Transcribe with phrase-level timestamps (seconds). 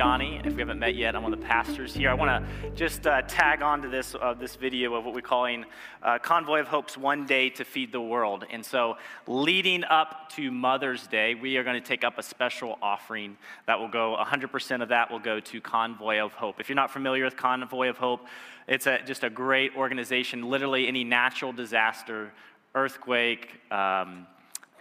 [0.00, 0.40] Johnny.
[0.42, 2.08] If we haven't met yet, I'm one of the pastors here.
[2.08, 5.20] I want to just uh, tag on to this, uh, this video of what we're
[5.20, 5.66] calling
[6.02, 8.46] uh, Convoy of Hope's One Day to Feed the World.
[8.50, 12.78] And so, leading up to Mother's Day, we are going to take up a special
[12.80, 16.60] offering that will go, 100% of that will go to Convoy of Hope.
[16.60, 18.26] If you're not familiar with Convoy of Hope,
[18.66, 20.48] it's a, just a great organization.
[20.48, 22.32] Literally, any natural disaster,
[22.74, 24.26] earthquake, um,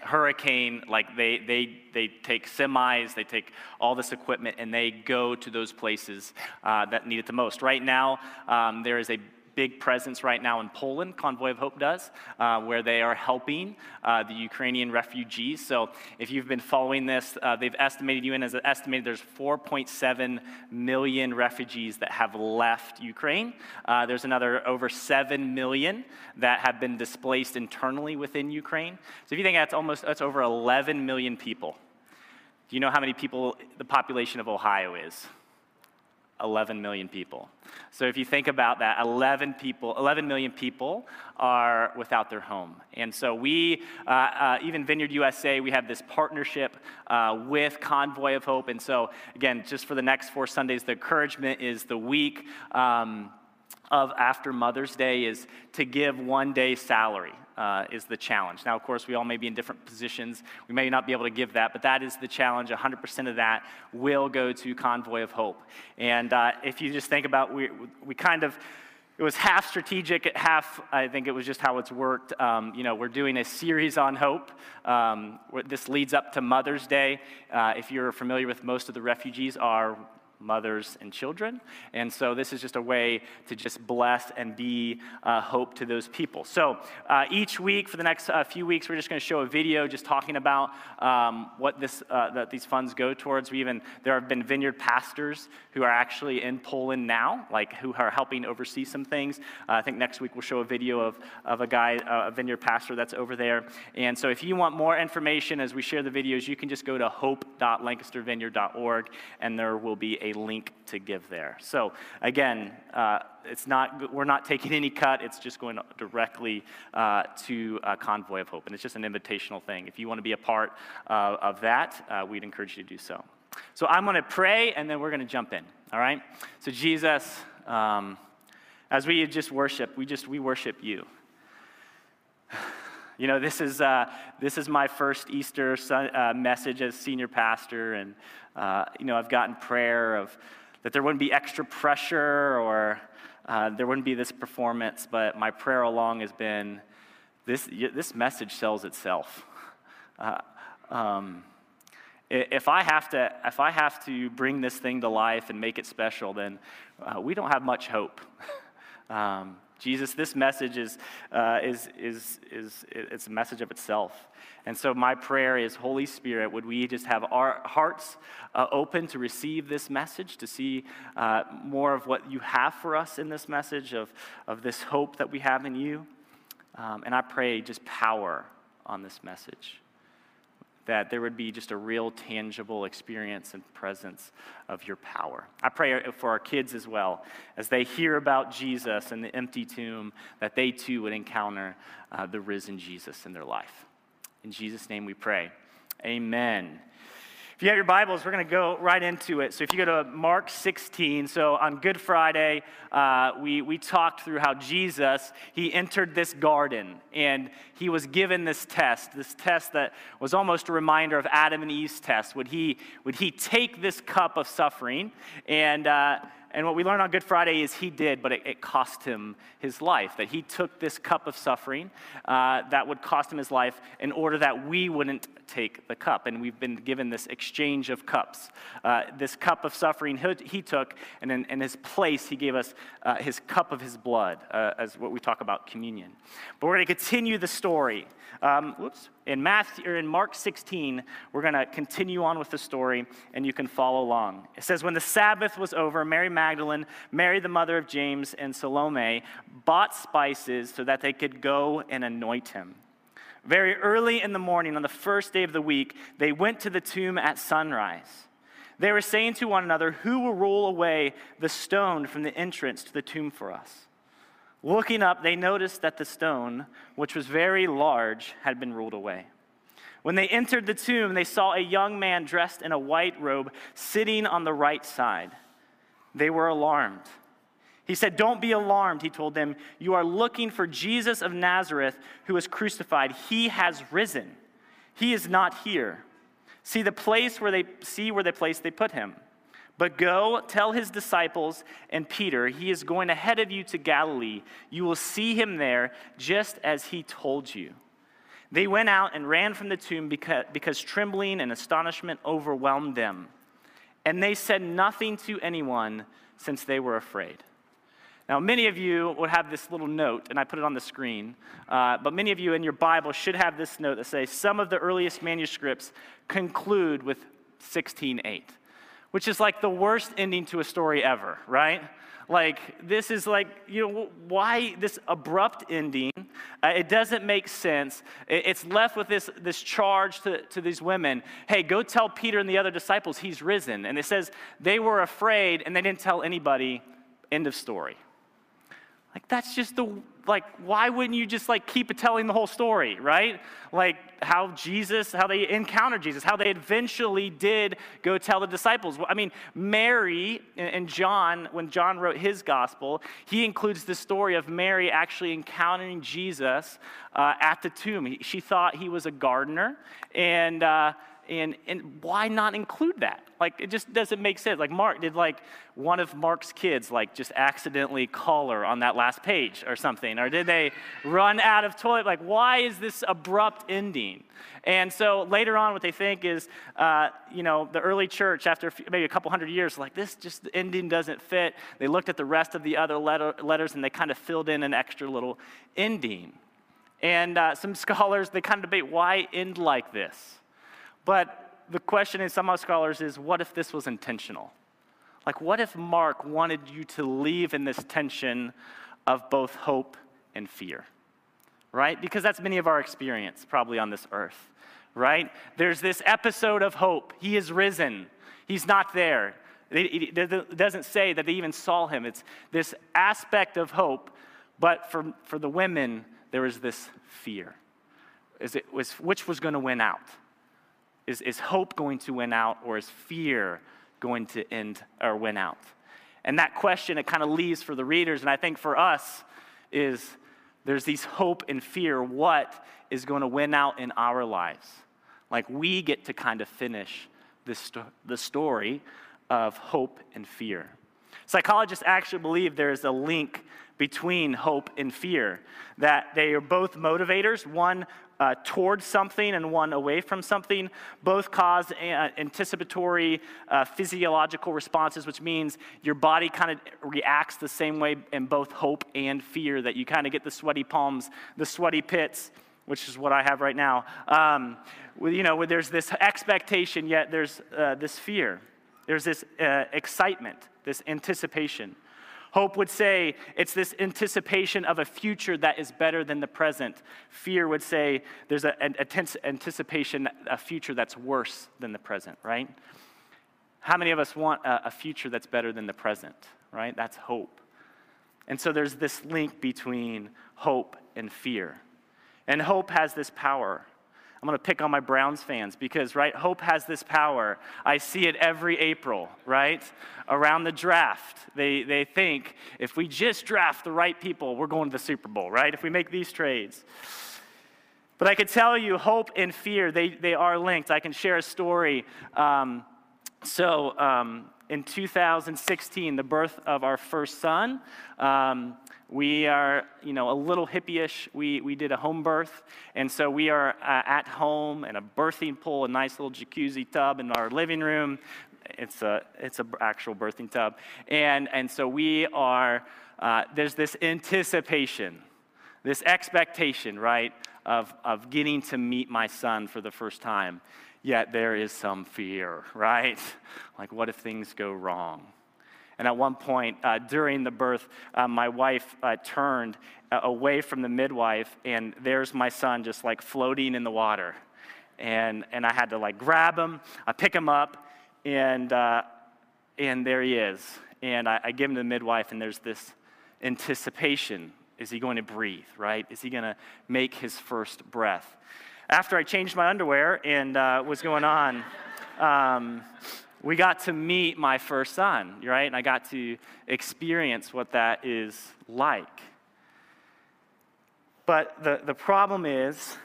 [0.02, 5.36] hurricane, like they, they, they take semis, they take all this equipment, and they go
[5.36, 7.62] to those places uh, that need it the most.
[7.62, 9.18] Right now, um, there is a
[9.60, 13.76] big presence right now in Poland, Convoy of Hope does, uh, where they are helping
[14.06, 15.58] uh, the Ukrainian refugees.
[15.72, 20.40] So if you've been following this, uh, they've estimated, UN has estimated there's 4.7
[20.72, 23.52] million refugees that have left Ukraine.
[23.84, 26.06] Uh, there's another over 7 million
[26.38, 28.98] that have been displaced internally within Ukraine.
[29.26, 31.76] So if you think that's almost, that's over 11 million people.
[32.70, 35.28] Do you know how many people the population of Ohio is?
[36.42, 37.50] 11 million people.
[37.92, 42.76] So if you think about that, 11 people, 11 million people are without their home.
[42.94, 46.76] And so we, uh, uh, even Vineyard USA, we have this partnership
[47.08, 48.68] uh, with Convoy of Hope.
[48.68, 52.46] And so again, just for the next four Sundays, the encouragement is the week.
[52.72, 53.32] Um,
[53.92, 58.62] of after Mother's Day is to give one day salary uh, is the challenge.
[58.66, 60.44] Now, of course, we all may be in different positions.
[60.70, 62.70] We may not be able to give that, but that is the challenge.
[62.70, 65.62] 100% of that will go to Convoy of Hope.
[65.98, 67.70] And uh, if you just think about, we,
[68.04, 68.58] we kind of,
[69.18, 72.40] it was half strategic, half, I think it was just how it's worked.
[72.40, 74.52] Um, you know, we're doing a series on hope.
[74.86, 77.20] Um, this leads up to Mother's Day.
[77.52, 79.98] Uh, if you're familiar with most of the refugees are
[80.40, 81.60] mothers and children.
[81.94, 85.86] And so this is just a way to just bless and be uh, hope to
[85.86, 86.46] those people.
[86.46, 86.78] So
[87.10, 89.46] uh, each week for the next uh, few weeks, we're just going to show a
[89.46, 90.70] video just talking about
[91.00, 93.52] um, what this, uh, that these funds go towards.
[93.52, 97.94] We even, there have been vineyard pastors who are actually in Poland now, like who
[97.94, 99.40] are helping oversee some things.
[99.68, 102.32] Uh, I think next week we'll show a video of, of a guy, uh, a
[102.32, 103.66] vineyard pastor that's over there.
[103.96, 106.86] And so if you want more information as we share the videos, you can just
[106.86, 109.10] go to hope.lancastervineyard.org
[109.42, 111.58] and there will be a a link to give there.
[111.62, 115.22] So again, uh, it's not, we're not taking any cut.
[115.22, 116.64] It's just going directly
[116.94, 118.66] uh, to Convoy of Hope.
[118.66, 119.88] And it's just an invitational thing.
[119.88, 120.74] If you want to be a part
[121.08, 123.24] uh, of that, uh, we'd encourage you to do so.
[123.74, 125.64] So I'm going to pray, and then we're going to jump in.
[125.92, 126.22] All right?
[126.60, 128.18] So Jesus, um,
[128.92, 131.06] as we just worship, we just, we worship you.
[133.20, 134.06] You know, this is, uh,
[134.40, 138.16] this is my first Easter uh, message as senior pastor, and,
[138.56, 140.38] uh, you know, I've gotten prayer of
[140.84, 143.02] that there wouldn't be extra pressure or
[143.46, 146.80] uh, there wouldn't be this performance, but my prayer along has been
[147.46, 149.46] this, this message sells itself.
[150.18, 150.38] Uh,
[150.90, 151.46] um,
[152.30, 155.80] if I have to, if I have to bring this thing to life and make
[155.80, 156.60] it special, then
[157.02, 158.20] uh, we don't have much hope.
[159.10, 160.98] um, Jesus, this message is,
[161.32, 164.28] uh, is, is, is, it's a message of itself.
[164.66, 168.18] And so my prayer is, Holy Spirit, would we just have our hearts
[168.54, 170.84] uh, open to receive this message, to see
[171.16, 174.14] uh, more of what you have for us in this message, of,
[174.48, 176.06] of this hope that we have in you.
[176.76, 178.46] Um, and I pray just power
[178.86, 179.82] on this message
[180.90, 184.32] that there would be just a real tangible experience and presence
[184.68, 185.48] of your power.
[185.62, 187.24] I pray for our kids as well,
[187.58, 191.76] as they hear about Jesus and the empty tomb, that they too would encounter
[192.12, 193.86] uh, the risen Jesus in their life.
[194.44, 195.52] In Jesus' name we pray.
[196.04, 196.80] Amen.
[197.60, 199.54] If you have your Bibles, we're going to go right into it.
[199.54, 204.22] So if you go to Mark 16, so on Good Friday, uh, we, we talked
[204.22, 209.74] through how Jesus, he entered this garden and he was given this test, this test
[209.74, 212.34] that was almost a reminder of Adam and Eve's test.
[212.34, 215.12] Would he, would he take this cup of suffering
[215.46, 216.20] and, uh,
[216.52, 219.36] and what we learn on Good Friday is he did, but it, it cost him
[219.60, 220.14] his life.
[220.18, 221.92] That he took this cup of suffering
[222.26, 226.26] uh, that would cost him his life in order that we wouldn't take the cup.
[226.26, 228.50] And we've been given this exchange of cups.
[228.84, 232.56] Uh, this cup of suffering he, he took, and in, in, his place, he gave
[232.56, 236.12] us uh, his cup of his blood, uh, as what we talk about communion.
[236.60, 238.08] But we're going to continue the story.
[238.42, 239.10] Um, whoops.
[239.26, 241.04] In, Matthew, or in Mark 16,
[241.34, 244.48] we're going to continue on with the story, and you can follow along.
[244.58, 248.56] It says, When the Sabbath was over, Mary Magdalene, Mary the mother of James, and
[248.56, 249.24] Salome
[249.66, 252.76] bought spices so that they could go and anoint him.
[253.46, 256.70] Very early in the morning, on the first day of the week, they went to
[256.70, 258.28] the tomb at sunrise.
[258.80, 262.84] They were saying to one another, Who will roll away the stone from the entrance
[262.86, 263.88] to the tomb for us?
[264.62, 266.66] Looking up, they noticed that the stone,
[266.96, 269.26] which was very large, had been rolled away.
[270.02, 273.52] When they entered the tomb, they saw a young man dressed in a white robe
[273.74, 275.32] sitting on the right side.
[276.16, 277.02] They were alarmed.
[277.86, 279.56] He said, Don't be alarmed, he told them.
[279.78, 283.14] You are looking for Jesus of Nazareth who was crucified.
[283.30, 284.36] He has risen.
[284.94, 286.04] He is not here.
[286.64, 289.16] See the place where they see where the place they put him.
[289.80, 294.44] But go tell his disciples and Peter, he is going ahead of you to Galilee.
[294.70, 297.74] You will see him there just as he told you.
[298.52, 303.30] They went out and ran from the tomb because, because trembling and astonishment overwhelmed them.
[304.04, 306.06] And they said nothing to anyone
[306.36, 307.38] since they were afraid.
[308.28, 310.82] Now, many of you would have this little note, and I put it on the
[310.82, 311.36] screen,
[311.70, 314.60] uh, but many of you in your Bible should have this note that says some
[314.60, 315.94] of the earliest manuscripts
[316.28, 317.26] conclude with
[317.60, 318.44] 16:8,
[319.12, 321.82] which is like the worst ending to a story ever, right?
[322.30, 326.12] Like, this is like, you know, why this abrupt ending?
[326.62, 328.04] Uh, it doesn't make sense.
[328.28, 332.48] it's left with this, this charge to, to these women hey, go tell Peter and
[332.48, 333.86] the other disciples he's risen.
[333.86, 334.30] And it says
[334.60, 336.84] they were afraid and they didn't tell anybody.
[337.32, 337.98] End of story.
[339.20, 339.86] Like, that's just the,
[340.28, 343.42] like, why wouldn't you just, like, keep telling the whole story, right?
[343.74, 348.98] Like, how Jesus, how they encountered Jesus, how they eventually did go tell the disciples.
[349.10, 354.48] I mean, Mary and John, when John wrote his gospel, he includes the story of
[354.48, 356.80] Mary actually encountering Jesus
[357.14, 358.16] uh, at the tomb.
[358.22, 359.76] She thought he was a gardener,
[360.16, 360.94] and, uh,
[361.30, 363.24] and, and why not include that?
[363.40, 364.60] Like, it just doesn't make sense.
[364.60, 365.38] Like, Mark, did like
[365.76, 370.20] one of Mark's kids, like, just accidentally call her on that last page or something?
[370.20, 370.72] Or did they
[371.06, 372.06] run out of toilet?
[372.06, 374.24] Like, why is this abrupt ending?
[374.66, 378.74] And so later on, what they think is, uh, you know, the early church, after
[378.92, 381.54] maybe a couple hundred years, like, this just the ending doesn't fit.
[381.78, 384.50] They looked at the rest of the other letter, letters and they kind of filled
[384.50, 385.40] in an extra little
[385.78, 386.34] ending.
[387.02, 390.40] And uh, some scholars, they kind of debate why end like this?
[391.10, 394.54] But the question in some of scholars is what if this was intentional?
[395.26, 398.54] Like, what if Mark wanted you to leave in this tension
[399.08, 399.98] of both hope
[400.36, 400.86] and fear?
[401.72, 402.00] Right?
[402.00, 404.52] Because that's many of our experience probably on this earth,
[404.94, 405.32] right?
[405.58, 407.14] There's this episode of hope.
[407.20, 408.06] He is risen,
[408.48, 409.34] he's not there.
[409.72, 410.14] It
[410.56, 412.06] doesn't say that they even saw him.
[412.06, 414.12] It's this aspect of hope,
[414.60, 417.56] but for, for the women, there was this fear.
[418.40, 420.02] Is it was, which was going to win out?
[421.10, 423.62] Is, is hope going to win out or is fear
[424.00, 425.58] going to end or win out?
[426.24, 429.24] And that question, it kind of leaves for the readers, and I think for us,
[429.72, 430.08] is
[430.66, 432.04] there's these hope and fear.
[432.04, 434.68] What is going to win out in our lives?
[435.32, 437.10] Like we get to kind of finish
[437.44, 437.72] this,
[438.06, 438.84] the story
[439.32, 440.70] of hope and fear.
[441.26, 443.44] Psychologists actually believe there is a link
[443.80, 445.40] between hope and fear,
[445.80, 447.48] that they are both motivators.
[447.48, 447.88] One
[448.20, 450.70] uh, towards something and one away from something.
[451.04, 457.48] Both cause uh, anticipatory uh, physiological responses, which means your body kind of reacts the
[457.48, 461.10] same way in both hope and fear, that you kind of get the sweaty palms,
[461.38, 462.32] the sweaty pits,
[462.66, 463.86] which is what I have right now.
[464.08, 464.58] Um,
[465.02, 468.42] you know, there's this expectation, yet there's uh, this fear.
[468.86, 471.76] There's this uh, excitement, this anticipation.
[472.32, 476.84] Hope would say it's this anticipation of a future that is better than the present.
[477.10, 478.76] Fear would say there's an
[479.24, 482.48] anticipation, a future that's worse than the present, right?
[483.62, 486.16] How many of us want a, a future that's better than the present,
[486.52, 486.76] right?
[486.76, 487.42] That's hope.
[488.28, 491.60] And so there's this link between hope and fear.
[492.28, 493.66] And hope has this power.
[494.22, 497.38] I'm going to pick on my Browns fans because, right, hope has this power.
[497.66, 499.64] I see it every April, right?
[500.10, 504.70] Around the draft, they, they think if we just draft the right people, we're going
[504.70, 505.54] to the Super Bowl, right?
[505.54, 506.66] If we make these trades.
[507.98, 510.70] But I could tell you, hope and fear, they, they are linked.
[510.70, 511.86] I can share a story.
[512.14, 512.66] Um,
[513.24, 517.62] so, um, in 2016, the birth of our first son,
[518.00, 518.58] um,
[518.90, 521.08] we are, you know, a little hippie-ish.
[521.14, 522.42] We, we did a home birth,
[522.74, 526.70] and so we are uh, at home in a birthing pool, a nice little jacuzzi
[526.70, 528.00] tub in our living room.
[528.58, 532.66] It's a it's an actual birthing tub, and and so we are.
[532.98, 535.04] Uh, there's this anticipation,
[535.62, 537.14] this expectation, right,
[537.46, 540.42] of of getting to meet my son for the first time.
[540.82, 543.00] Yet there is some fear, right?
[543.58, 545.06] Like, what if things go wrong?
[545.78, 549.58] And at one point uh, during the birth, uh, my wife uh, turned
[549.92, 554.16] uh, away from the midwife, and there's my son just like floating in the water.
[554.78, 557.66] And, and I had to like grab him, I pick him up,
[558.06, 558.84] and, uh,
[559.58, 560.42] and there he is.
[560.82, 562.74] And I, I give him to the midwife, and there's this
[563.22, 564.32] anticipation.
[564.58, 565.86] Is he going to breathe, right?
[565.90, 566.36] Is he going to
[566.68, 568.16] make his first breath?
[568.70, 571.44] After I changed my underwear and uh, was going on,
[572.00, 572.62] um,
[573.24, 575.44] we got to meet my first son, right?
[575.44, 579.02] And I got to experience what that is like.
[581.06, 582.78] But the, the problem is,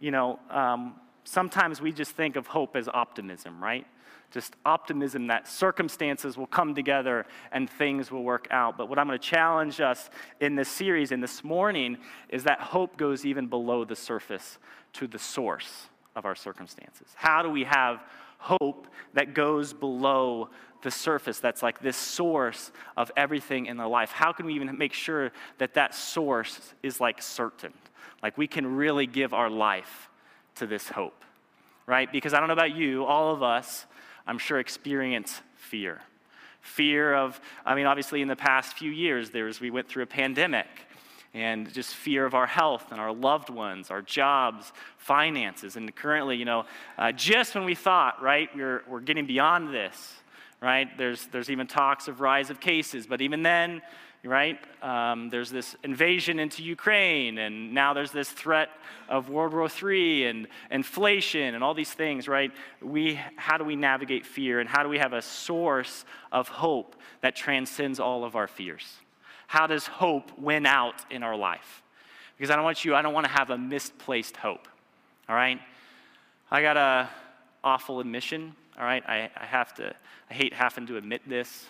[0.00, 3.86] you know, um, sometimes we just think of hope as optimism, right?
[4.30, 8.76] Just optimism that circumstances will come together and things will work out.
[8.76, 11.96] But what I'm going to challenge us in this series and this morning
[12.28, 14.58] is that hope goes even below the surface
[14.94, 17.08] to the source of our circumstances.
[17.14, 18.02] How do we have
[18.38, 20.50] hope that goes below
[20.82, 24.10] the surface that's like this source of everything in the life?
[24.10, 27.72] How can we even make sure that that source is like certain?
[28.22, 30.10] Like we can really give our life
[30.56, 31.24] to this hope,
[31.86, 32.10] right?
[32.10, 33.86] Because I don't know about you, all of us,
[34.26, 36.00] I'm sure, experience fear.
[36.60, 40.06] Fear of, I mean, obviously, in the past few years, there's, we went through a
[40.06, 40.66] pandemic
[41.32, 45.76] and just fear of our health and our loved ones, our jobs, finances.
[45.76, 46.64] And currently, you know,
[46.96, 50.14] uh, just when we thought, right, we're, we're getting beyond this,
[50.62, 53.06] right, there's, there's even talks of rise of cases.
[53.06, 53.82] But even then,
[54.26, 54.58] right?
[54.82, 58.70] Um, there's this invasion into Ukraine, and now there's this threat
[59.08, 62.52] of World War III and inflation and all these things, right?
[62.82, 66.96] We, how do we navigate fear, and how do we have a source of hope
[67.20, 68.96] that transcends all of our fears?
[69.46, 71.82] How does hope win out in our life?
[72.36, 74.68] Because I don't want you, I don't want to have a misplaced hope,
[75.28, 75.60] all right?
[76.50, 77.08] I got a
[77.64, 79.02] awful admission, all right?
[79.06, 79.94] I, I have to,
[80.30, 81.66] I hate having to admit this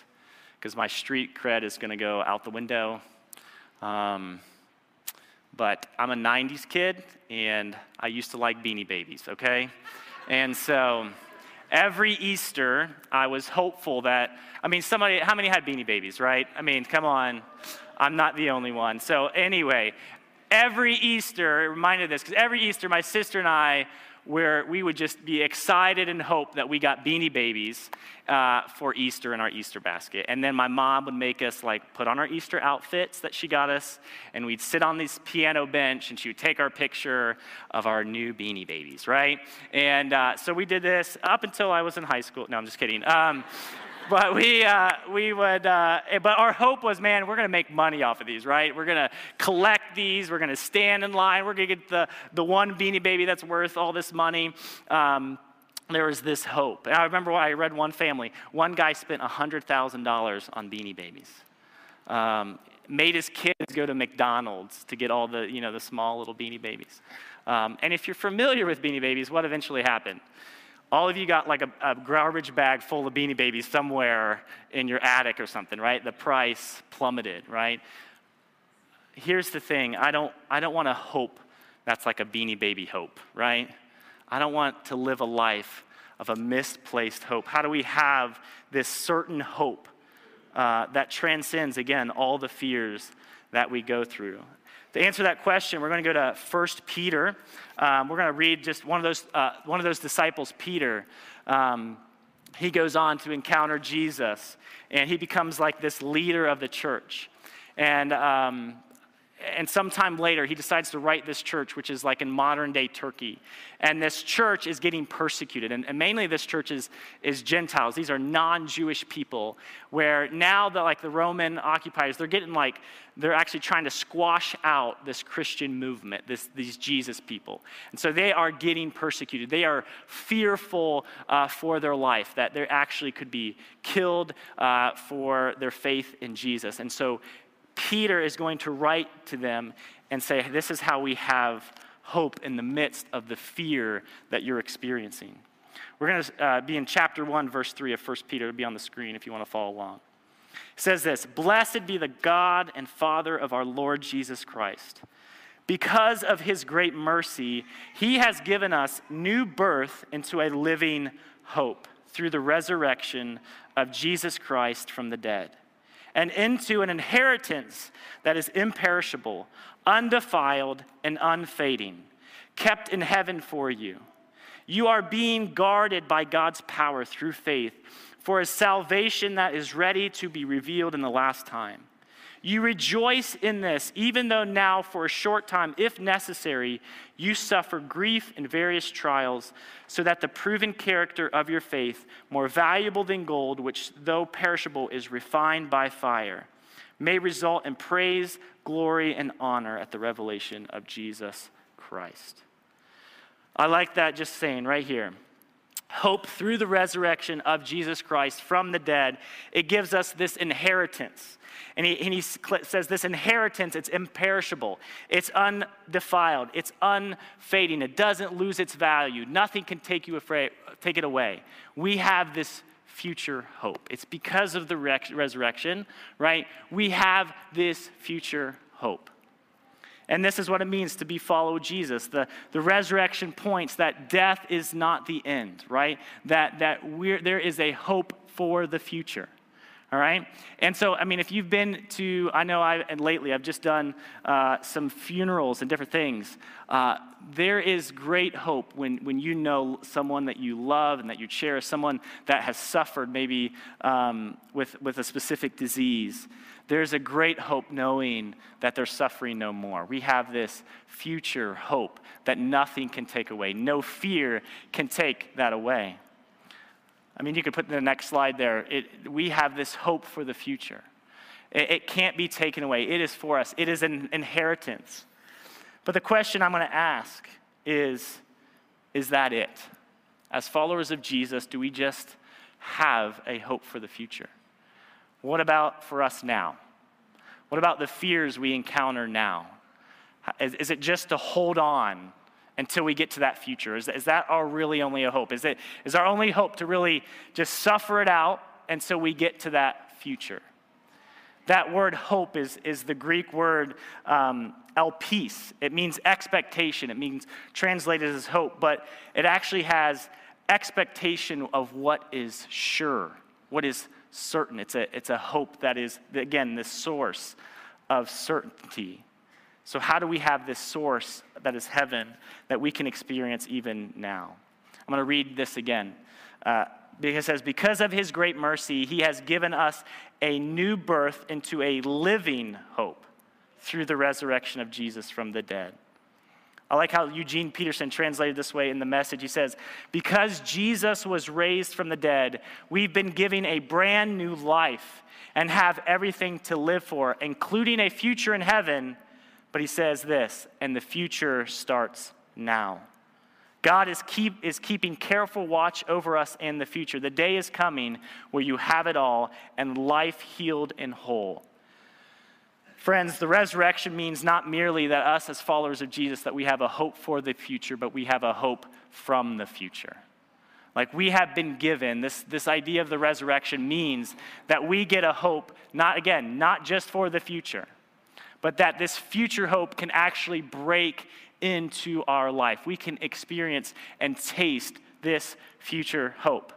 [0.67, 2.99] because my street cred is going to go out the window.
[3.81, 4.41] Um,
[5.55, 9.69] but I'm a 90s kid, and I used to like beanie babies, okay?
[10.27, 11.07] And so
[11.71, 14.31] every Easter, I was hopeful that,
[14.61, 16.47] I mean, somebody, how many had beanie babies, right?
[16.53, 17.43] I mean, come on,
[17.97, 18.99] I'm not the only one.
[18.99, 19.93] So, anyway,
[20.51, 23.87] every Easter, it reminded this, because every Easter, my sister and I
[24.27, 27.89] where we would just be excited and hope that we got beanie babies
[28.27, 30.25] uh, for Easter in our Easter basket.
[30.27, 33.47] And then my mom would make us like put on our Easter outfits that she
[33.47, 33.99] got us,
[34.33, 37.37] and we'd sit on this piano bench, and she would take our picture
[37.71, 39.39] of our new beanie babies, right?
[39.71, 42.45] And uh, so we did this up until I was in high school.
[42.49, 43.07] No, I'm just kidding.
[43.07, 43.45] Um,
[44.09, 47.71] but we, uh, we would, uh, but our hope was, man, we're going to make
[47.71, 48.75] money off of these, right?
[48.75, 50.31] We're going to collect these.
[50.31, 51.45] We're going to stand in line.
[51.45, 54.53] We're going to get the, the one beanie baby that's worth all this money.
[54.89, 55.37] Um,
[55.89, 56.87] there was this hope.
[56.87, 58.31] And I remember I read one family.
[58.51, 61.31] One guy spent $100,000 on beanie babies.
[62.07, 62.59] Um,
[62.89, 66.35] made his kids go to McDonald's to get all the, you know, the small little
[66.35, 67.01] beanie babies.
[67.45, 70.19] Um, and if you're familiar with beanie babies, what eventually happened?
[70.91, 74.41] All of you got like a, a, garbage bag full of beanie babies somewhere
[74.71, 76.03] in your attic or something, right?
[76.03, 77.81] The price plummeted, right?
[79.13, 81.39] Here's the thing I don't, I don't want to hope
[81.85, 83.69] that's like a beanie baby hope, right?
[84.29, 85.83] I don't want to live a life
[86.19, 87.47] of a misplaced hope.
[87.47, 88.39] How do we have
[88.71, 89.87] this certain hope
[90.55, 93.11] uh, that transcends, again, all the fears
[93.51, 94.39] that we go through?
[94.97, 97.37] To answer that question, we're going to go to 1 Peter.
[97.77, 101.05] Um, we're going to read just one of those, uh, one of those disciples, Peter.
[101.45, 101.97] Um,
[102.57, 104.57] he goes on to encounter Jesus,
[104.89, 107.29] and he becomes like this leader of the church.
[107.77, 108.77] And um,
[109.39, 112.87] and sometime later, he decides to write this church, which is like in modern day
[112.87, 113.39] Turkey.
[113.79, 115.71] And this church is getting persecuted.
[115.71, 116.89] And, and mainly, this church is,
[117.21, 117.93] is Gentiles.
[117.93, 119.57] These are non Jewish people,
[119.91, 122.81] where now the, like the Roman occupiers, they're getting like,
[123.15, 127.61] they're actually trying to squash out this Christian movement, this, these Jesus people.
[127.91, 129.51] And so they are getting persecuted.
[129.51, 135.53] They are fearful uh, for their life, that they actually could be killed uh, for
[135.59, 136.79] their faith in Jesus.
[136.79, 137.21] And so
[137.77, 139.73] Peter is going to write to them
[140.11, 144.43] and say, This is how we have hope in the midst of the fear that
[144.43, 145.37] you're experiencing.
[145.99, 148.47] We're going to uh, be in chapter 1, verse 3 of 1 Peter.
[148.47, 149.99] It'll be on the screen if you want to follow along.
[150.75, 155.01] It says this Blessed be the God and Father of our Lord Jesus Christ.
[155.67, 161.11] Because of his great mercy, he has given us new birth into a living
[161.43, 163.39] hope through the resurrection
[163.75, 165.51] of Jesus Christ from the dead
[166.17, 167.91] and into an inheritance
[168.23, 169.47] that is imperishable,
[169.85, 172.03] undefiled, and unfading,
[172.55, 173.99] kept in heaven for you.
[174.65, 177.73] You are being guarded by God's power through faith
[178.19, 181.83] for a salvation that is ready to be revealed in the last time.
[182.41, 186.81] You rejoice in this, even though now, for a short time, if necessary,
[187.17, 189.53] you suffer grief in various trials,
[189.87, 194.89] so that the proven character of your faith, more valuable than gold, which though perishable
[194.89, 196.47] is refined by fire,
[196.99, 202.43] may result in praise, glory, and honor at the revelation of Jesus Christ.
[203.55, 205.13] I like that just saying right here.
[205.89, 209.17] Hope through the resurrection of Jesus Christ from the dead,
[209.51, 211.37] it gives us this inheritance.
[211.75, 214.79] And he, and he says this inheritance, it's imperishable,
[215.09, 219.25] it's undefiled, it's unfading, it doesn't lose its value.
[219.25, 221.43] Nothing can take, you afraid, take it away.
[221.75, 223.87] We have this future hope.
[223.91, 225.85] It's because of the resurrection,
[226.17, 226.47] right?
[226.71, 229.09] We have this future hope.
[230.09, 232.07] And this is what it means to be follow Jesus.
[232.07, 235.99] The, the resurrection points that death is not the end, right?
[236.25, 239.27] That, that we're, there is a hope for the future.
[239.91, 240.27] All right?
[240.59, 243.61] And so, I mean, if you've been to, I know I, and lately I've just
[243.61, 243.95] done
[244.25, 246.37] uh, some funerals and different things.
[246.67, 246.97] Uh,
[247.33, 251.27] there is great hope when, when you know someone that you love and that you
[251.27, 256.27] cherish, someone that has suffered maybe um, with, with a specific disease.
[256.67, 259.85] There's a great hope knowing that they're suffering no more.
[259.85, 265.53] We have this future hope that nothing can take away, no fear can take that
[265.53, 265.97] away.
[267.15, 268.59] I mean, you could put the next slide there.
[268.69, 270.83] It, we have this hope for the future.
[271.51, 272.83] It, it can't be taken away.
[272.83, 275.05] It is for us, it is an inheritance.
[275.85, 277.27] But the question I'm going to ask
[277.65, 278.19] is
[278.93, 279.49] Is that it?
[280.29, 282.17] As followers of Jesus, do we just
[282.59, 284.27] have a hope for the future?
[285.21, 286.57] What about for us now?
[287.49, 289.47] What about the fears we encounter now?
[290.39, 292.11] Is, is it just to hold on
[292.57, 293.75] until we get to that future?
[293.75, 295.31] Is, is that our really only a hope?
[295.31, 299.39] Is, it, is our only hope to really just suffer it out until we get
[299.41, 300.41] to that future?
[301.45, 305.53] That word hope is, is the Greek word um, elpis.
[305.61, 306.91] It means expectation.
[306.91, 310.09] It means translated as hope, but it actually has
[310.49, 313.11] expectation of what is sure,
[313.49, 314.59] what is certain.
[314.59, 317.35] It's a, it's a hope that is, again, the source
[317.89, 319.03] of certainty.
[319.63, 322.13] So, how do we have this source that is heaven
[322.47, 324.35] that we can experience even now?
[324.87, 325.93] I'm going to read this again.
[326.45, 326.65] Uh,
[326.99, 329.83] because it says, Because of his great mercy, he has given us
[330.21, 333.05] a new birth into a living hope
[333.59, 335.73] through the resurrection of Jesus from the dead.
[336.69, 339.21] I like how Eugene Peterson translated this way in the message.
[339.21, 339.55] He says,
[339.91, 345.03] Because Jesus was raised from the dead, we've been given a brand new life
[345.33, 348.97] and have everything to live for, including a future in heaven
[349.51, 352.79] but he says this, and the future starts now.
[353.63, 356.99] God is, keep, is keeping careful watch over us in the future.
[356.99, 357.97] The day is coming
[358.29, 361.43] where you have it all and life healed and whole.
[362.77, 366.61] Friends, the resurrection means not merely that us as followers of Jesus that we have
[366.61, 369.97] a hope for the future, but we have a hope from the future.
[370.75, 374.15] Like we have been given, this, this idea of the resurrection means
[374.47, 377.67] that we get a hope, not again, not just for the future,
[378.41, 381.07] but that this future hope can actually break
[381.41, 382.67] into our life.
[382.67, 386.53] We can experience and taste this future hope.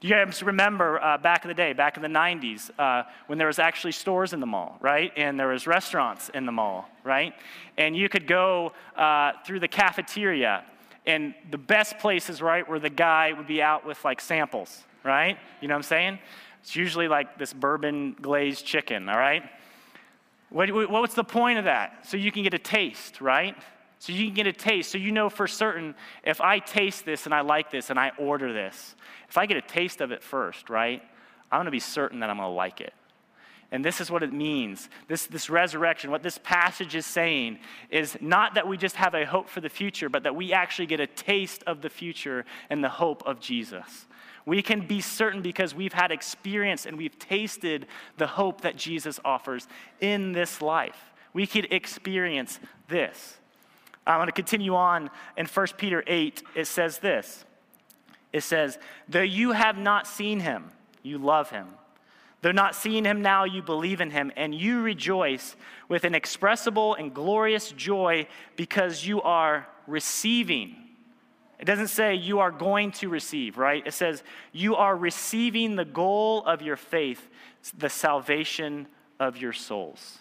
[0.00, 3.36] Do you guys remember uh, back in the day, back in the 90s, uh, when
[3.36, 5.12] there was actually stores in the mall, right?
[5.14, 7.34] And there was restaurants in the mall, right?
[7.76, 10.64] And you could go uh, through the cafeteria,
[11.06, 15.38] and the best places, right, where the guy would be out with like samples, right?
[15.60, 16.18] You know what I'm saying?
[16.62, 19.42] It's usually like this bourbon glazed chicken, all right?
[20.48, 22.06] What, what's the point of that?
[22.06, 23.56] So you can get a taste, right?
[24.00, 24.90] So you can get a taste.
[24.90, 28.12] So you know for certain if I taste this and I like this and I
[28.18, 28.96] order this,
[29.28, 31.02] if I get a taste of it first, right?
[31.52, 32.94] I'm going to be certain that I'm going to like it.
[33.70, 34.88] And this is what it means.
[35.06, 37.58] This, this resurrection, what this passage is saying
[37.90, 40.86] is not that we just have a hope for the future, but that we actually
[40.86, 44.06] get a taste of the future and the hope of Jesus.
[44.46, 47.86] We can be certain because we've had experience and we've tasted
[48.16, 49.68] the hope that Jesus offers
[50.00, 51.12] in this life.
[51.34, 52.58] We could experience
[52.88, 53.39] this.
[54.10, 56.42] I'm going to continue on in 1 Peter 8.
[56.54, 57.44] It says this
[58.32, 60.70] It says, Though you have not seen him,
[61.02, 61.68] you love him.
[62.42, 65.56] Though not seeing him now, you believe in him, and you rejoice
[65.88, 70.76] with inexpressible and glorious joy because you are receiving
[71.60, 73.86] it doesn't say you are going to receive, right?
[73.86, 77.28] It says you are receiving the goal of your faith,
[77.76, 78.86] the salvation
[79.20, 80.20] of your souls.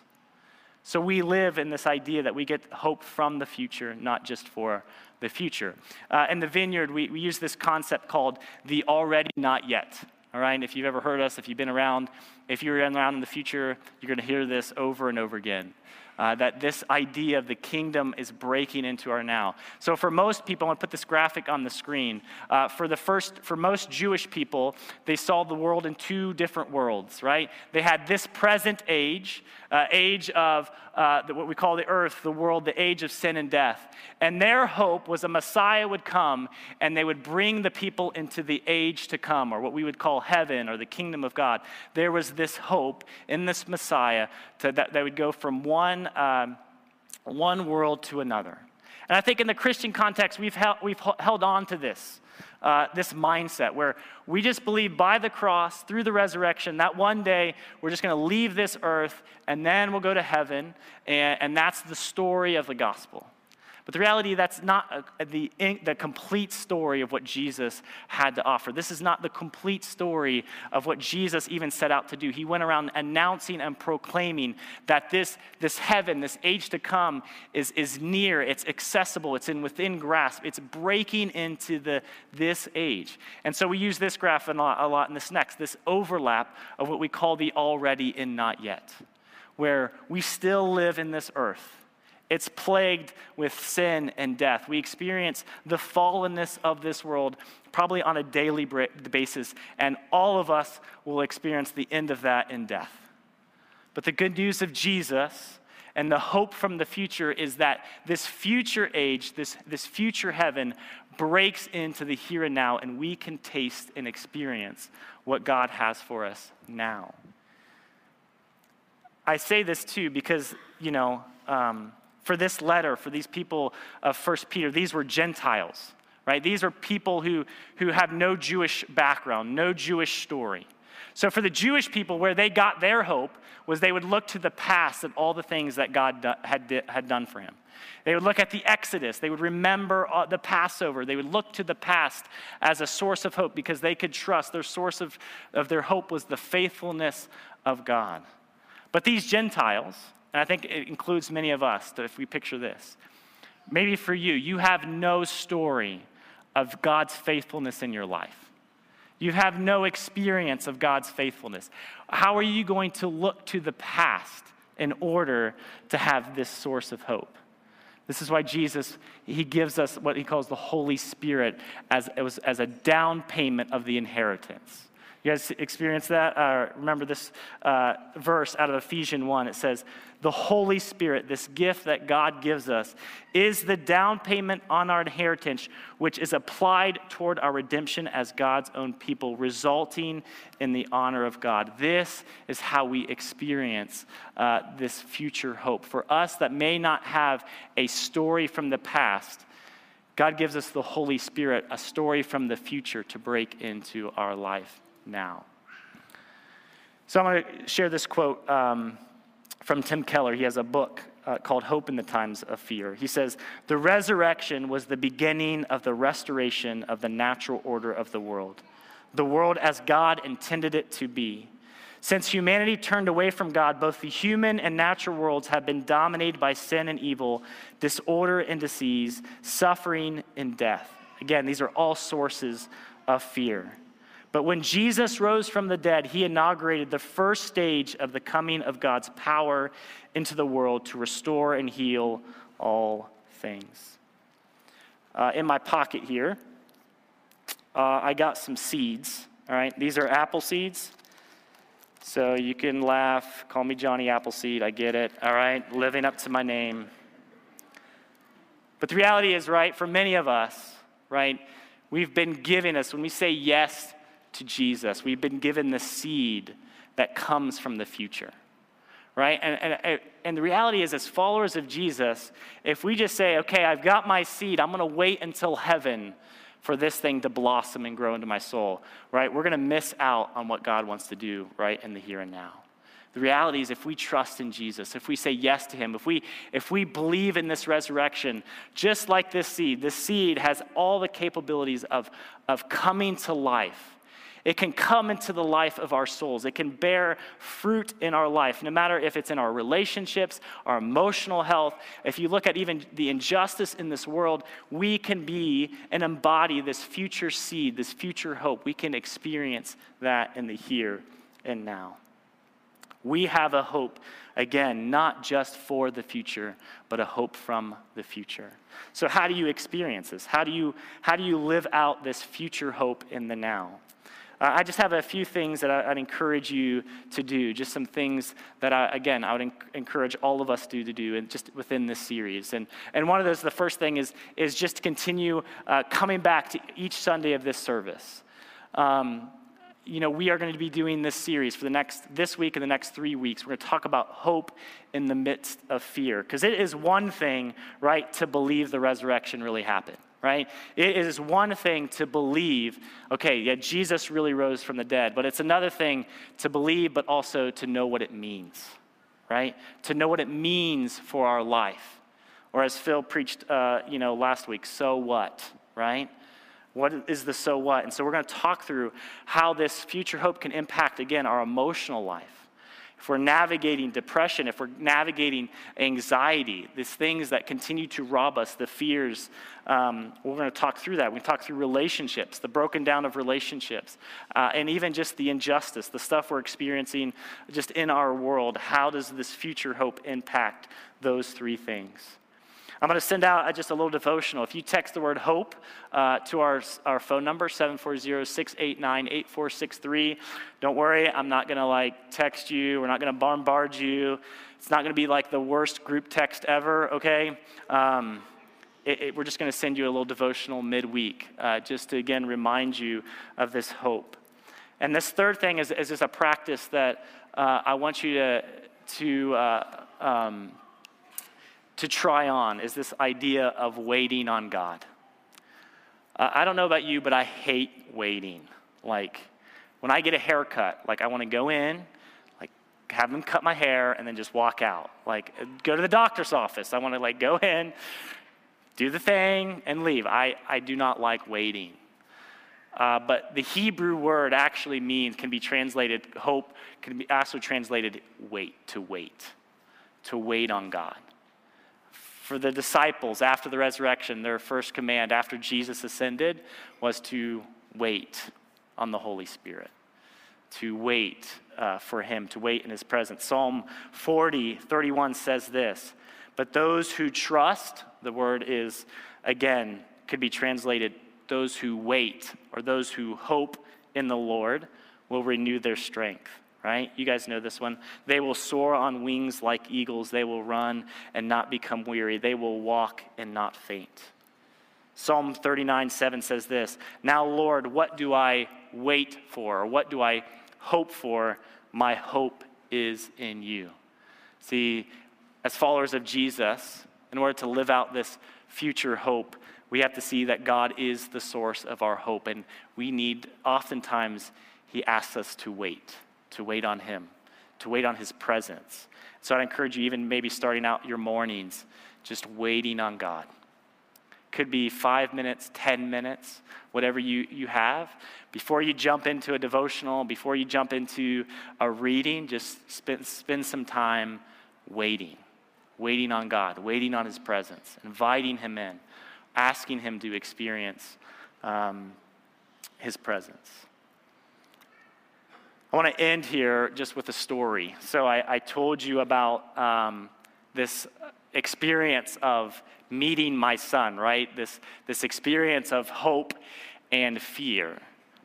[0.83, 4.47] So we live in this idea that we get hope from the future, not just
[4.47, 4.83] for
[5.19, 5.75] the future.
[6.09, 10.01] Uh, in the vineyard, we, we use this concept called the already not yet.
[10.33, 12.09] All right, if you've ever heard us, if you've been around,
[12.47, 15.73] if you're around in the future, you're going to hear this over and over again
[16.19, 19.55] uh, that this idea of the kingdom is breaking into our now.
[19.79, 22.21] So for most people, I'm going to put this graphic on the screen.
[22.49, 26.71] Uh, for the first, for most Jewish people, they saw the world in two different
[26.71, 27.49] worlds, right?
[27.71, 32.31] They had this present age, uh, age of uh, what we call the earth, the
[32.31, 33.95] world, the age of sin and death.
[34.19, 36.49] And their hope was a Messiah would come
[36.81, 39.97] and they would bring the people into the age to come, or what we would
[39.97, 41.61] call heaven or the kingdom of God.
[41.93, 44.27] There was this hope in this Messiah
[44.59, 46.57] to, that they would go from one, um,
[47.23, 48.57] one world to another.
[49.07, 52.21] And I think in the Christian context, we've held, we've held on to this.
[52.61, 53.95] Uh, this mindset where
[54.27, 58.15] we just believe by the cross, through the resurrection, that one day we're just going
[58.15, 60.73] to leave this earth and then we'll go to heaven.
[61.07, 63.25] And, and that's the story of the gospel.
[63.89, 68.45] But the reality, that's not a, the, the complete story of what Jesus had to
[68.45, 68.71] offer.
[68.71, 72.29] This is not the complete story of what Jesus even set out to do.
[72.29, 74.53] He went around announcing and proclaiming
[74.85, 79.63] that this, this heaven, this age to come, is, is near, it's accessible, it's in
[79.63, 83.19] within grasp, it's breaking into the, this age.
[83.43, 86.55] And so we use this graph a lot, a lot in this next, this overlap
[86.77, 88.93] of what we call the already and not yet,
[89.55, 91.78] where we still live in this earth
[92.29, 94.69] it's plagued with sin and death.
[94.69, 97.37] We experience the fallenness of this world
[97.71, 102.51] probably on a daily basis, and all of us will experience the end of that
[102.51, 102.91] in death.
[103.93, 105.59] But the good news of Jesus
[105.95, 110.73] and the hope from the future is that this future age, this, this future heaven,
[111.17, 114.89] breaks into the here and now, and we can taste and experience
[115.25, 117.13] what God has for us now.
[119.27, 121.91] I say this too because, you know, um,
[122.23, 125.93] for this letter, for these people of First Peter, these were Gentiles,
[126.25, 126.43] right?
[126.43, 127.45] These are people who,
[127.77, 130.67] who have no Jewish background, no Jewish story.
[131.13, 133.31] So for the Jewish people, where they got their hope
[133.65, 137.07] was they would look to the past and all the things that God had, had
[137.07, 137.55] done for him.
[138.03, 139.19] They would look at the Exodus.
[139.19, 141.05] They would remember uh, the Passover.
[141.05, 142.25] They would look to the past
[142.61, 145.17] as a source of hope because they could trust their source of,
[145.53, 147.27] of their hope was the faithfulness
[147.65, 148.23] of God.
[148.91, 149.95] But these Gentiles,
[150.33, 152.97] and I think it includes many of us, if we picture this,
[153.69, 156.01] maybe for you, you have no story
[156.55, 158.51] of God's faithfulness in your life.
[159.19, 161.69] You have no experience of God's faithfulness.
[162.07, 164.45] How are you going to look to the past
[164.77, 165.55] in order
[165.89, 167.35] to have this source of hope?
[168.07, 171.59] This is why Jesus, he gives us what he calls the Holy Spirit
[171.91, 172.07] as,
[172.43, 174.88] as a down payment of the inheritance.
[175.21, 176.37] You guys experience that?
[176.37, 179.47] Uh, remember this uh, verse out of Ephesians 1.
[179.49, 179.83] It says,
[180.21, 182.95] The Holy Spirit, this gift that God gives us,
[183.33, 188.71] is the down payment on our inheritance, which is applied toward our redemption as God's
[188.73, 190.23] own people, resulting
[190.61, 191.73] in the honor of God.
[191.77, 194.05] This is how we experience
[194.37, 195.83] uh, this future hope.
[195.83, 199.45] For us that may not have a story from the past,
[200.15, 204.33] God gives us the Holy Spirit, a story from the future to break into our
[204.33, 204.79] life
[205.09, 205.45] now.
[207.07, 208.97] So I'm going to share this quote um,
[209.63, 210.35] from Tim Keller.
[210.35, 212.95] He has a book uh, called Hope in the Times of Fear.
[212.95, 218.11] He says, The resurrection was the beginning of the restoration of the natural order of
[218.11, 218.61] the world,
[219.13, 221.47] the world as God intended it to be.
[222.01, 226.39] Since humanity turned away from God, both the human and natural worlds have been dominated
[226.39, 227.43] by sin and evil,
[227.79, 230.93] disorder and disease, suffering and death.
[231.21, 232.69] Again, these are all sources
[233.07, 233.71] of fear.
[234.31, 238.61] But when Jesus rose from the dead, he inaugurated the first stage of the coming
[238.61, 239.71] of God's power
[240.13, 242.21] into the world to restore and heal
[242.59, 243.97] all things.
[245.15, 246.37] Uh, in my pocket here,
[247.75, 249.25] uh, I got some seeds.
[249.49, 250.91] All right, these are apple seeds.
[252.01, 255.11] So you can laugh, call me Johnny Appleseed, I get it.
[255.21, 256.87] All right, living up to my name.
[258.79, 260.75] But the reality is, right, for many of us,
[261.09, 261.39] right,
[261.89, 263.93] we've been given us, when we say yes
[264.33, 265.03] to Jesus.
[265.03, 266.53] We've been given the seed
[266.95, 268.31] that comes from the future,
[269.15, 269.39] right?
[269.41, 272.31] And, and, and the reality is, as followers of Jesus,
[272.63, 276.13] if we just say, okay, I've got my seed, I'm going to wait until heaven
[276.61, 279.33] for this thing to blossom and grow into my soul, right?
[279.33, 282.19] We're going to miss out on what God wants to do right in the here
[282.19, 282.53] and now.
[283.13, 286.05] The reality is, if we trust in Jesus, if we say yes to Him, if
[286.05, 286.21] we,
[286.53, 288.43] if we believe in this resurrection,
[288.75, 292.11] just like this seed, this seed has all the capabilities of,
[292.47, 293.95] of coming to life
[294.45, 296.45] it can come into the life of our souls.
[296.45, 300.77] It can bear fruit in our life, no matter if it's in our relationships, our
[300.77, 301.73] emotional health.
[302.03, 306.61] If you look at even the injustice in this world, we can be and embody
[306.61, 308.65] this future seed, this future hope.
[308.65, 311.01] We can experience that in the here
[311.43, 311.97] and now.
[313.03, 313.99] We have a hope,
[314.35, 316.55] again, not just for the future,
[316.89, 318.51] but a hope from the future.
[318.91, 320.25] So, how do you experience this?
[320.25, 323.79] How do you, how do you live out this future hope in the now?
[324.41, 327.73] Uh, I just have a few things that I, would encourage you to do, just
[327.73, 331.29] some things that, I, again, I would encourage all of us to, to do and
[331.29, 332.53] just within this series.
[332.53, 336.21] And, and one of those, the first thing is, is just to continue uh, coming
[336.21, 338.23] back to each Sunday of this service.
[338.75, 339.29] Um,
[339.85, 342.55] you know, we are going to be doing this series for the next, this week
[342.55, 343.43] and the next three weeks.
[343.43, 344.51] We're going to talk about hope
[344.93, 346.21] in the midst of fear.
[346.21, 350.49] Because it is one thing, right, to believe the resurrection really happened right?
[350.75, 352.79] It is one thing to believe,
[353.11, 356.05] okay, yeah, Jesus really rose from the dead, but it's another thing
[356.39, 358.65] to believe, but also to know what it means,
[359.29, 359.55] right?
[359.83, 362.01] To know what it means for our life.
[362.51, 365.43] Or as Phil preached, uh, you know, last week, so what,
[365.75, 366.09] right?
[366.73, 367.83] What is the so what?
[367.83, 368.91] And so we're going to talk through
[369.25, 372.48] how this future hope can impact, again, our emotional life
[372.99, 378.55] if we're navigating depression, if we're navigating anxiety, these things that continue to rob us,
[378.55, 379.29] the fears,
[379.67, 381.13] um, we're going to talk through that.
[381.13, 383.97] We talk through relationships, the broken down of relationships,
[384.35, 387.13] uh, and even just the injustice, the stuff we're experiencing
[387.51, 388.57] just in our world.
[388.57, 390.67] How does this future hope impact
[390.99, 392.17] those three things?
[392.81, 394.43] I'm going to send out just a little devotional.
[394.45, 395.53] If you text the word hope
[395.91, 400.17] uh, to our, our phone number, 740 689 8463,
[400.61, 402.79] don't worry, I'm not going to like text you.
[402.79, 404.17] We're not going to bombard you.
[404.57, 407.37] It's not going to be like the worst group text ever, okay?
[407.69, 408.21] Um,
[408.85, 411.97] it, it, we're just going to send you a little devotional midweek uh, just to
[411.97, 413.03] again remind you
[413.37, 414.15] of this hope.
[414.79, 418.43] And this third thing is, is just a practice that uh, I want you to,
[418.99, 420.53] to uh, um,
[421.79, 424.85] to try on is this idea of waiting on God.
[426.17, 428.41] Uh, I don't know about you, but I hate waiting.
[428.83, 429.21] Like,
[429.79, 431.85] when I get a haircut, like, I want to go in,
[432.41, 432.51] like,
[432.89, 434.91] have them cut my hair, and then just walk out.
[435.05, 436.73] Like, go to the doctor's office.
[436.73, 437.71] I want to, like, go in,
[438.75, 440.05] do the thing, and leave.
[440.05, 441.71] I, I do not like waiting.
[442.75, 448.01] Uh, but the Hebrew word actually means, can be translated, hope, can be also translated
[448.29, 449.27] wait, to wait,
[450.03, 450.97] to wait on God
[452.29, 456.41] for the disciples after the resurrection, their first command after Jesus ascended
[456.79, 457.41] was to
[457.75, 458.29] wait
[458.77, 459.71] on the Holy Spirit,
[460.51, 463.25] to wait uh, for Him, to wait in His presence.
[463.25, 463.63] Psalm
[463.93, 465.93] 40, 31 says this
[466.35, 468.85] But those who trust, the word is,
[469.23, 470.93] again, could be translated
[471.29, 473.57] those who wait or those who hope
[473.95, 474.67] in the Lord
[475.09, 476.29] will renew their strength
[476.63, 476.91] right?
[476.95, 477.77] You guys know this one.
[478.05, 480.09] They will soar on wings like eagles.
[480.09, 482.17] They will run and not become weary.
[482.17, 484.03] They will walk and not faint.
[484.95, 489.61] Psalm 39 7 says this Now, Lord, what do I wait for?
[489.61, 490.23] Or what do I
[490.57, 491.37] hope for?
[491.71, 493.69] My hope is in you.
[494.41, 494.87] See,
[495.43, 498.17] as followers of Jesus, in order to live out this
[498.47, 499.35] future hope,
[499.69, 502.27] we have to see that God is the source of our hope.
[502.27, 502.43] And
[502.75, 504.31] we need, oftentimes,
[504.67, 505.95] He asks us to wait
[506.31, 507.09] to wait on Him,
[507.59, 508.87] to wait on His presence.
[509.21, 511.65] So I'd encourage you, even maybe starting out your mornings,
[512.03, 513.25] just waiting on God.
[514.31, 517.89] Could be five minutes, 10 minutes, whatever you, you have.
[518.31, 521.25] Before you jump into a devotional, before you jump into
[521.59, 524.19] a reading, just spend, spend some time
[524.69, 525.17] waiting,
[525.79, 528.79] waiting on God, waiting on His presence, inviting Him in,
[529.35, 530.97] asking Him to experience
[531.43, 531.91] um,
[532.77, 533.49] His presence.
[535.71, 537.75] I want to end here just with a story.
[537.79, 540.09] So I, I told you about um,
[540.55, 540.87] this
[541.35, 544.35] experience of meeting my son, right?
[544.35, 546.33] This, this experience of hope
[546.91, 547.77] and fear.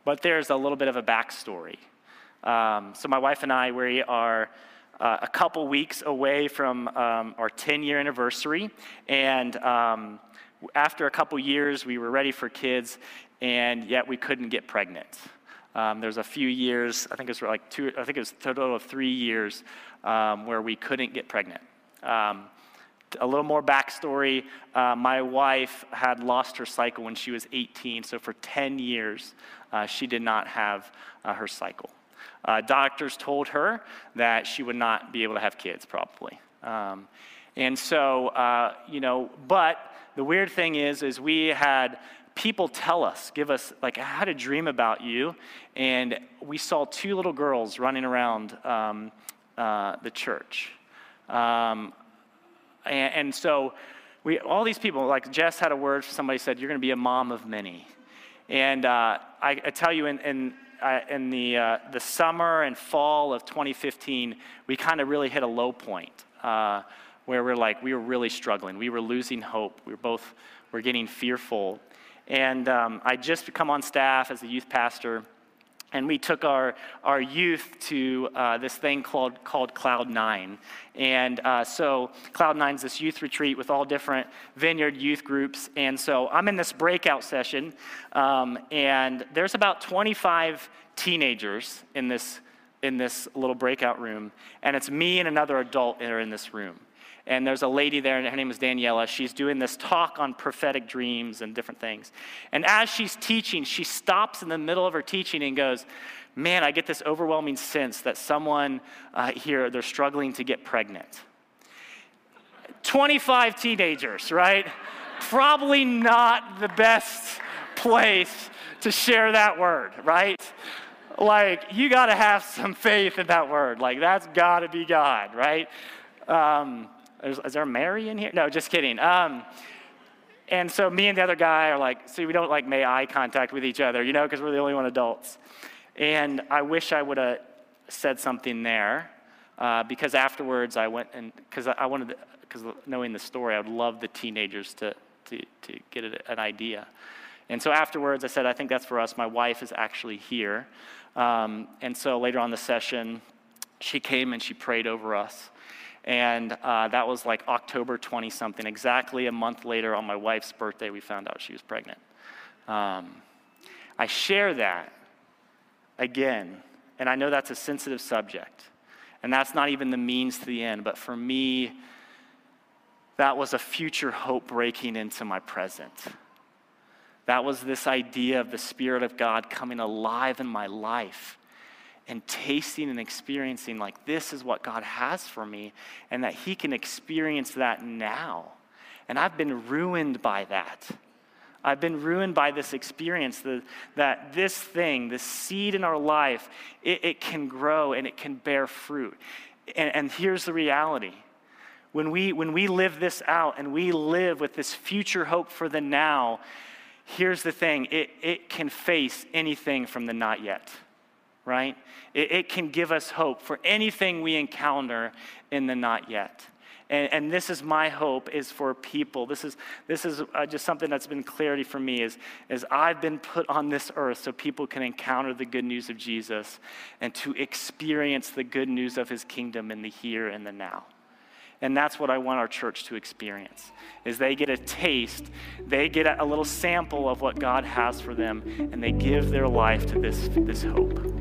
[0.07, 1.77] But there's a little bit of a backstory.
[2.45, 4.49] Um, so my wife and I, we are
[4.99, 8.71] uh, a couple weeks away from um, our 10 year anniversary.
[9.07, 10.19] And um,
[10.75, 12.97] after a couple years, we were ready for kids,
[13.43, 15.19] and yet we couldn't get pregnant.
[15.75, 18.33] Um, there's a few years, I think it was like two, I think it was
[18.33, 19.65] a total of three years
[20.05, 21.63] um, where we couldn't get pregnant.
[22.03, 22.45] Um,
[23.21, 28.03] a little more backstory uh, my wife had lost her cycle when she was 18,
[28.03, 29.35] so for 10 years,
[29.73, 30.93] uh, she did not have
[31.25, 31.91] uh, her cycle.
[32.45, 33.81] Uh, doctors told her
[34.17, 36.39] that she would not be able to have kids, probably.
[36.63, 37.09] Um,
[37.57, 39.79] and so, uh, you know, but
[40.17, 41.99] the weird thing is, is we had
[42.35, 45.35] people tell us, give us, like, I had a dream about you,
[45.77, 49.13] and we saw two little girls running around um,
[49.57, 50.73] uh, the church.
[51.29, 51.93] Um,
[52.85, 53.75] and, and, so,
[54.25, 56.91] we, all these people, like Jess had a word, somebody said, You're going to be
[56.91, 57.87] a mom of many.
[58.49, 62.77] And uh, I, I, tell you, in, in I, in the, uh, the summer and
[62.77, 66.83] fall of 2015, we kind of really hit a low point uh,
[67.25, 68.77] where we're like, we were really struggling.
[68.77, 69.81] We were losing hope.
[69.87, 70.35] We were both,
[70.73, 71.81] we're getting fearful.
[72.29, 75.25] And um, I just come on staff as a youth pastor
[75.95, 80.59] and we took our, our youth to uh, this thing called, called Cloud Nine.
[80.97, 85.71] And uh, so, Cloud Nine is this youth retreat with all different vineyard youth groups.
[85.77, 87.73] And so, I'm in this breakout session,
[88.13, 92.41] um, and there's about 25 teenagers in this,
[92.83, 94.33] in this little breakout room.
[94.65, 96.81] And it's me and another adult that are in this room
[97.27, 99.07] and there's a lady there, and her name is Daniela.
[99.07, 102.13] She's doing this talk on prophetic dreams and different things.
[102.53, 105.87] And as she's teaching, she stops in the middle of her teaching and goes,
[106.37, 108.81] Man, I get this overwhelming sense that someone
[109.15, 111.23] uh, here, they're struggling to get pregnant.
[112.83, 114.67] 25 teenagers, right?
[115.21, 117.41] Probably not the best
[117.77, 120.41] place to share that word, right?
[121.19, 123.79] Like, you got to have some faith in that word.
[123.79, 125.69] Like, that's got to be God, right?
[126.27, 126.89] Um,
[127.25, 128.31] is, is there Mary in here?
[128.35, 128.99] No, just kidding.
[128.99, 129.43] Um,
[130.49, 133.07] and so me and the other guy are like, see, we don't like make eye
[133.07, 135.39] contact with each other, you know, because we're the only one adults.
[135.97, 137.39] And I wish I would have
[137.89, 139.11] said something there
[139.59, 143.69] uh, because afterwards I went and, because I wanted, because knowing the story, I would
[143.69, 144.95] love the teenagers to,
[145.27, 146.87] to, to get an idea.
[147.49, 149.17] And so afterwards I said, I think that's for us.
[149.17, 150.67] My wife is actually here.
[151.17, 153.23] Um, and so later on the session,
[153.81, 155.51] she came and she prayed over us.
[156.05, 158.67] And uh, that was like October 20 something.
[158.67, 161.99] Exactly a month later, on my wife's birthday, we found out she was pregnant.
[162.69, 163.23] Um,
[163.99, 164.93] I share that
[165.99, 166.63] again,
[166.99, 168.65] and I know that's a sensitive subject.
[169.23, 171.73] And that's not even the means to the end, but for me,
[173.17, 175.93] that was a future hope breaking into my present.
[177.27, 181.39] That was this idea of the Spirit of God coming alive in my life
[182.07, 185.73] and tasting and experiencing like this is what God has for me
[186.11, 188.53] and that He can experience that now.
[189.09, 190.87] And I've been ruined by that.
[191.63, 193.63] I've been ruined by this experience the,
[193.97, 196.49] that this thing, this seed in our life,
[196.83, 199.17] it, it can grow and it can bear fruit.
[199.75, 201.15] And, and here's the reality
[201.93, 205.69] when we, when we live this out and we live with this future hope for
[205.69, 206.41] the now,
[207.05, 210.71] here's the thing it, it can face anything from the not yet
[211.45, 211.77] right?
[212.15, 215.13] It, it, can give us hope for anything we encounter
[215.51, 216.47] in the not yet.
[216.91, 219.27] And, and this is my hope is for people.
[219.27, 223.01] This is, this is uh, just something that's been clarity for me is, is I've
[223.01, 226.61] been put on this earth so people can encounter the good news of Jesus
[227.01, 230.85] and to experience the good news of his kingdom in the here and the now.
[231.61, 233.73] And that's what I want our church to experience.
[234.05, 235.31] Is they get a taste,
[235.67, 239.49] they get a little sample of what God has for them, and they give their
[239.49, 241.14] life to this, this hope.